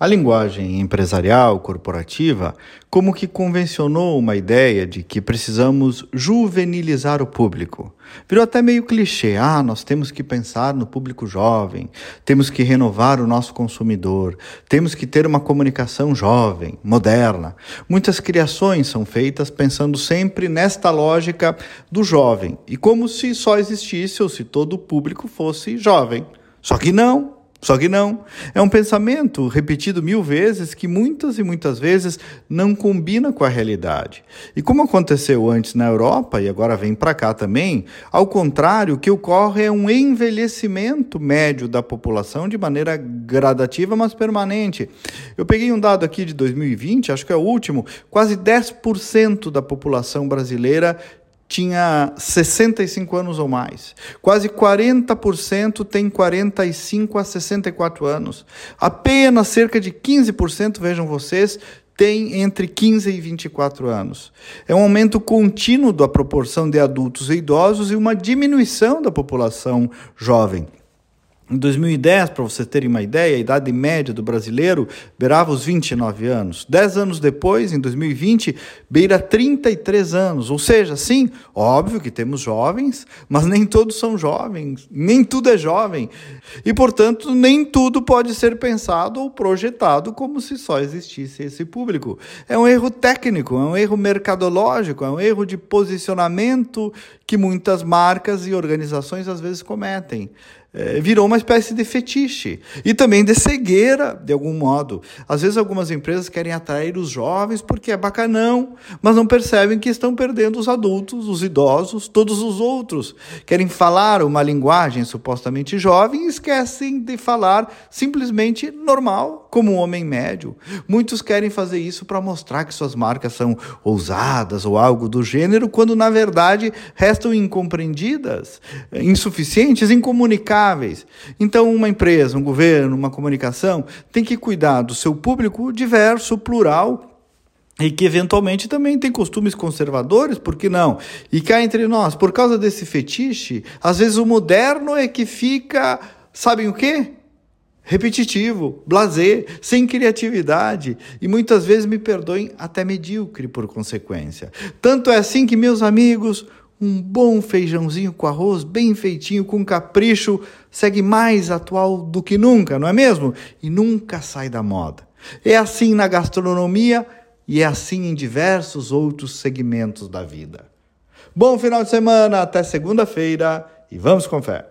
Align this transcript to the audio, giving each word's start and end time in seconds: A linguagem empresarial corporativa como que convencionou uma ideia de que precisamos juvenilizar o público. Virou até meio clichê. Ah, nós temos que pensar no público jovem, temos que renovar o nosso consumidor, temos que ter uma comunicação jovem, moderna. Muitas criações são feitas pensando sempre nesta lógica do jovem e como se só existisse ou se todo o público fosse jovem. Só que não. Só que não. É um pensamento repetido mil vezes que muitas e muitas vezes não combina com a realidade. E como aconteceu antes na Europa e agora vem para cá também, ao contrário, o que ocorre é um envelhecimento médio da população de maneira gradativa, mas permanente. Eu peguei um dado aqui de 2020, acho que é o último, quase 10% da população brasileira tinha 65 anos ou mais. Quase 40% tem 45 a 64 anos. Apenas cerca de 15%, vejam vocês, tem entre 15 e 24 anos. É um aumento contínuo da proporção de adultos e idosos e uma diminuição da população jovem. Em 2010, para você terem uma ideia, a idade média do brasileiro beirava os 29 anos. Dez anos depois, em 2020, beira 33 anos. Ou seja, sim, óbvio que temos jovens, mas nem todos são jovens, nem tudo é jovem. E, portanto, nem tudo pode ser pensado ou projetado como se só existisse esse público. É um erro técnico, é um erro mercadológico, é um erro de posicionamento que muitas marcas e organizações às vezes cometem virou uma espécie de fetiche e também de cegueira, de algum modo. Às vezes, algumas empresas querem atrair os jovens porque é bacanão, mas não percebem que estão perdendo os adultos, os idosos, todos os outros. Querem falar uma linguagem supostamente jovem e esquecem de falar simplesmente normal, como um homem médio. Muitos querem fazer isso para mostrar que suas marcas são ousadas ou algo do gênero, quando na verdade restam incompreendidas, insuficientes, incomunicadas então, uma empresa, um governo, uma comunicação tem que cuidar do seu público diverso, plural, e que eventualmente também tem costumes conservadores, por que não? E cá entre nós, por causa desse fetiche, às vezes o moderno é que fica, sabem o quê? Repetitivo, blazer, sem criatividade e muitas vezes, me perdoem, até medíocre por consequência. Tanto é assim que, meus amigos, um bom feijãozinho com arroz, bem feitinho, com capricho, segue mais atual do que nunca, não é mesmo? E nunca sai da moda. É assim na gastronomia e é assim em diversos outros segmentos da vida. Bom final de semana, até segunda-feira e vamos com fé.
A 0.00 0.06
linguagem 0.06 0.80
empresarial 0.80 1.60
corporativa 1.60 2.54
como 2.88 3.12
que 3.12 3.26
convencionou 3.26 4.18
uma 4.18 4.34
ideia 4.34 4.86
de 4.86 5.02
que 5.02 5.20
precisamos 5.20 6.06
juvenilizar 6.10 7.20
o 7.20 7.26
público. 7.26 7.94
Virou 8.26 8.42
até 8.42 8.62
meio 8.62 8.82
clichê. 8.84 9.36
Ah, 9.36 9.62
nós 9.62 9.84
temos 9.84 10.10
que 10.10 10.24
pensar 10.24 10.72
no 10.72 10.86
público 10.86 11.26
jovem, 11.26 11.90
temos 12.24 12.48
que 12.48 12.62
renovar 12.62 13.20
o 13.20 13.26
nosso 13.26 13.52
consumidor, 13.52 14.38
temos 14.66 14.94
que 14.94 15.06
ter 15.06 15.26
uma 15.26 15.38
comunicação 15.38 16.14
jovem, 16.14 16.78
moderna. 16.82 17.54
Muitas 17.86 18.20
criações 18.20 18.86
são 18.86 19.04
feitas 19.04 19.50
pensando 19.50 19.98
sempre 19.98 20.48
nesta 20.48 20.90
lógica 20.90 21.54
do 21.92 22.02
jovem 22.02 22.56
e 22.66 22.74
como 22.74 23.06
se 23.06 23.34
só 23.34 23.58
existisse 23.58 24.22
ou 24.22 24.30
se 24.30 24.44
todo 24.44 24.72
o 24.72 24.78
público 24.78 25.28
fosse 25.28 25.76
jovem. 25.76 26.26
Só 26.62 26.78
que 26.78 26.90
não. 26.90 27.39
Só 27.60 27.76
que 27.76 27.88
não. 27.88 28.24
É 28.54 28.60
um 28.60 28.68
pensamento 28.68 29.46
repetido 29.46 30.02
mil 30.02 30.22
vezes 30.22 30.72
que 30.72 30.88
muitas 30.88 31.38
e 31.38 31.42
muitas 31.42 31.78
vezes 31.78 32.18
não 32.48 32.74
combina 32.74 33.32
com 33.32 33.44
a 33.44 33.48
realidade. 33.48 34.24
E 34.56 34.62
como 34.62 34.82
aconteceu 34.82 35.50
antes 35.50 35.74
na 35.74 35.86
Europa 35.86 36.40
e 36.40 36.48
agora 36.48 36.76
vem 36.76 36.94
para 36.94 37.12
cá 37.12 37.34
também, 37.34 37.84
ao 38.10 38.26
contrário, 38.26 38.94
o 38.94 38.98
que 38.98 39.10
ocorre 39.10 39.64
é 39.64 39.70
um 39.70 39.90
envelhecimento 39.90 41.20
médio 41.20 41.68
da 41.68 41.82
população 41.82 42.48
de 42.48 42.56
maneira 42.56 42.96
gradativa, 42.96 43.94
mas 43.94 44.14
permanente. 44.14 44.88
Eu 45.36 45.44
peguei 45.44 45.70
um 45.70 45.78
dado 45.78 46.04
aqui 46.04 46.24
de 46.24 46.32
2020, 46.32 47.12
acho 47.12 47.26
que 47.26 47.32
é 47.32 47.36
o 47.36 47.40
último, 47.40 47.84
quase 48.08 48.36
10% 48.36 49.50
da 49.50 49.60
população 49.60 50.26
brasileira 50.26 50.98
tinha 51.50 52.12
65 52.16 53.16
anos 53.16 53.40
ou 53.40 53.48
mais. 53.48 53.96
Quase 54.22 54.48
40% 54.48 55.84
tem 55.84 56.08
45 56.08 57.18
a 57.18 57.24
64 57.24 58.06
anos. 58.06 58.46
Apenas 58.78 59.48
cerca 59.48 59.80
de 59.80 59.90
15%, 59.90 60.78
vejam 60.80 61.08
vocês, 61.08 61.58
tem 61.96 62.40
entre 62.40 62.68
15 62.68 63.10
e 63.10 63.20
24 63.20 63.88
anos. 63.88 64.32
É 64.68 64.74
um 64.76 64.82
aumento 64.82 65.18
contínuo 65.18 65.92
da 65.92 66.06
proporção 66.06 66.70
de 66.70 66.78
adultos 66.78 67.28
e 67.28 67.34
idosos 67.34 67.90
e 67.90 67.96
uma 67.96 68.14
diminuição 68.14 69.02
da 69.02 69.10
população 69.10 69.90
jovem. 70.16 70.68
Em 71.50 71.58
2010, 71.58 72.30
para 72.30 72.44
você 72.44 72.64
terem 72.64 72.88
uma 72.88 73.02
ideia, 73.02 73.34
a 73.34 73.40
idade 73.40 73.72
média 73.72 74.14
do 74.14 74.22
brasileiro 74.22 74.86
beirava 75.18 75.50
os 75.50 75.64
29 75.64 76.28
anos. 76.28 76.64
Dez 76.68 76.96
anos 76.96 77.18
depois, 77.18 77.72
em 77.72 77.80
2020, 77.80 78.54
beira 78.88 79.18
33 79.18 80.14
anos. 80.14 80.48
Ou 80.48 80.60
seja, 80.60 80.96
sim, 80.96 81.28
óbvio 81.52 82.00
que 82.00 82.08
temos 82.08 82.40
jovens, 82.40 83.04
mas 83.28 83.46
nem 83.46 83.66
todos 83.66 83.98
são 83.98 84.16
jovens, 84.16 84.86
nem 84.88 85.24
tudo 85.24 85.50
é 85.50 85.58
jovem. 85.58 86.08
E, 86.64 86.72
portanto, 86.72 87.34
nem 87.34 87.64
tudo 87.64 88.00
pode 88.00 88.32
ser 88.32 88.56
pensado 88.56 89.18
ou 89.18 89.28
projetado 89.28 90.12
como 90.12 90.40
se 90.40 90.56
só 90.56 90.78
existisse 90.78 91.42
esse 91.42 91.64
público. 91.64 92.16
É 92.48 92.56
um 92.56 92.68
erro 92.68 92.92
técnico, 92.92 93.56
é 93.56 93.64
um 93.64 93.76
erro 93.76 93.96
mercadológico, 93.96 95.04
é 95.04 95.10
um 95.10 95.18
erro 95.18 95.44
de 95.44 95.56
posicionamento 95.56 96.92
que 97.26 97.36
muitas 97.36 97.82
marcas 97.82 98.46
e 98.46 98.54
organizações 98.54 99.26
às 99.26 99.40
vezes 99.40 99.62
cometem 99.64 100.30
virou 101.00 101.26
uma 101.26 101.36
espécie 101.36 101.74
de 101.74 101.84
fetiche 101.84 102.60
e 102.84 102.94
também 102.94 103.24
de 103.24 103.34
cegueira, 103.34 104.14
de 104.14 104.32
algum 104.32 104.52
modo. 104.52 105.02
Às 105.28 105.42
vezes, 105.42 105.56
algumas 105.56 105.90
empresas 105.90 106.28
querem 106.28 106.52
atrair 106.52 106.96
os 106.96 107.08
jovens 107.08 107.60
porque 107.60 107.90
é 107.90 107.96
bacanão, 107.96 108.74
mas 109.02 109.16
não 109.16 109.26
percebem 109.26 109.78
que 109.78 109.88
estão 109.88 110.14
perdendo 110.14 110.58
os 110.58 110.68
adultos, 110.68 111.28
os 111.28 111.42
idosos, 111.42 112.08
todos 112.08 112.40
os 112.40 112.60
outros. 112.60 113.14
Querem 113.44 113.68
falar 113.68 114.22
uma 114.22 114.42
linguagem 114.42 115.04
supostamente 115.04 115.78
jovem 115.78 116.26
e 116.26 116.28
esquecem 116.28 117.00
de 117.00 117.16
falar 117.16 117.72
simplesmente 117.90 118.70
normal, 118.70 119.48
como 119.50 119.72
um 119.72 119.76
homem 119.76 120.04
médio. 120.04 120.56
Muitos 120.86 121.20
querem 121.20 121.50
fazer 121.50 121.80
isso 121.80 122.04
para 122.04 122.20
mostrar 122.20 122.64
que 122.64 122.72
suas 122.72 122.94
marcas 122.94 123.32
são 123.32 123.58
ousadas 123.82 124.64
ou 124.64 124.78
algo 124.78 125.08
do 125.08 125.22
gênero, 125.22 125.68
quando 125.68 125.96
na 125.96 126.08
verdade 126.08 126.72
restam 126.94 127.34
incompreendidas, 127.34 128.60
insuficientes, 128.92 129.90
incomunicadas 130.60 131.06
então, 131.38 131.74
uma 131.74 131.88
empresa, 131.88 132.36
um 132.36 132.42
governo, 132.42 132.96
uma 132.96 133.10
comunicação 133.10 133.84
tem 134.12 134.22
que 134.22 134.36
cuidar 134.36 134.82
do 134.82 134.94
seu 134.94 135.14
público 135.14 135.72
diverso, 135.72 136.36
plural, 136.36 137.06
e 137.80 137.90
que 137.90 138.04
eventualmente 138.04 138.68
também 138.68 138.98
tem 138.98 139.10
costumes 139.10 139.54
conservadores, 139.54 140.38
por 140.38 140.54
que 140.54 140.68
não? 140.68 140.98
E 141.32 141.40
cá 141.40 141.62
entre 141.62 141.88
nós, 141.88 142.14
por 142.14 142.30
causa 142.30 142.58
desse 142.58 142.84
fetiche, 142.84 143.64
às 143.82 143.98
vezes 143.98 144.18
o 144.18 144.26
moderno 144.26 144.94
é 144.94 145.08
que 145.08 145.24
fica, 145.24 145.98
sabem 146.32 146.68
o 146.68 146.74
quê? 146.74 147.12
Repetitivo, 147.82 148.82
blazer, 148.86 149.46
sem 149.62 149.86
criatividade 149.86 150.96
e 151.20 151.26
muitas 151.26 151.64
vezes, 151.64 151.86
me 151.86 151.98
perdoem, 151.98 152.52
até 152.58 152.84
medíocre 152.84 153.48
por 153.48 153.66
consequência. 153.66 154.52
Tanto 154.80 155.10
é 155.10 155.16
assim 155.16 155.46
que, 155.46 155.56
meus 155.56 155.82
amigos, 155.82 156.46
um 156.80 157.00
bom 157.02 157.42
feijãozinho 157.42 158.12
com 158.12 158.26
arroz, 158.26 158.64
bem 158.64 158.94
feitinho, 158.94 159.44
com 159.44 159.64
capricho, 159.64 160.40
segue 160.70 161.02
mais 161.02 161.50
atual 161.50 161.98
do 161.98 162.22
que 162.22 162.38
nunca, 162.38 162.78
não 162.78 162.88
é 162.88 162.92
mesmo? 162.92 163.34
E 163.62 163.68
nunca 163.68 164.22
sai 164.22 164.48
da 164.48 164.62
moda. 164.62 165.06
É 165.44 165.56
assim 165.56 165.94
na 165.94 166.08
gastronomia 166.08 167.06
e 167.46 167.60
é 167.60 167.66
assim 167.66 168.06
em 168.06 168.14
diversos 168.14 168.90
outros 168.92 169.38
segmentos 169.38 170.08
da 170.08 170.22
vida. 170.22 170.66
Bom 171.36 171.58
final 171.58 171.84
de 171.84 171.90
semana, 171.90 172.40
até 172.40 172.62
segunda-feira 172.62 173.66
e 173.90 173.98
vamos 173.98 174.26
com 174.26 174.40
fé. 174.40 174.66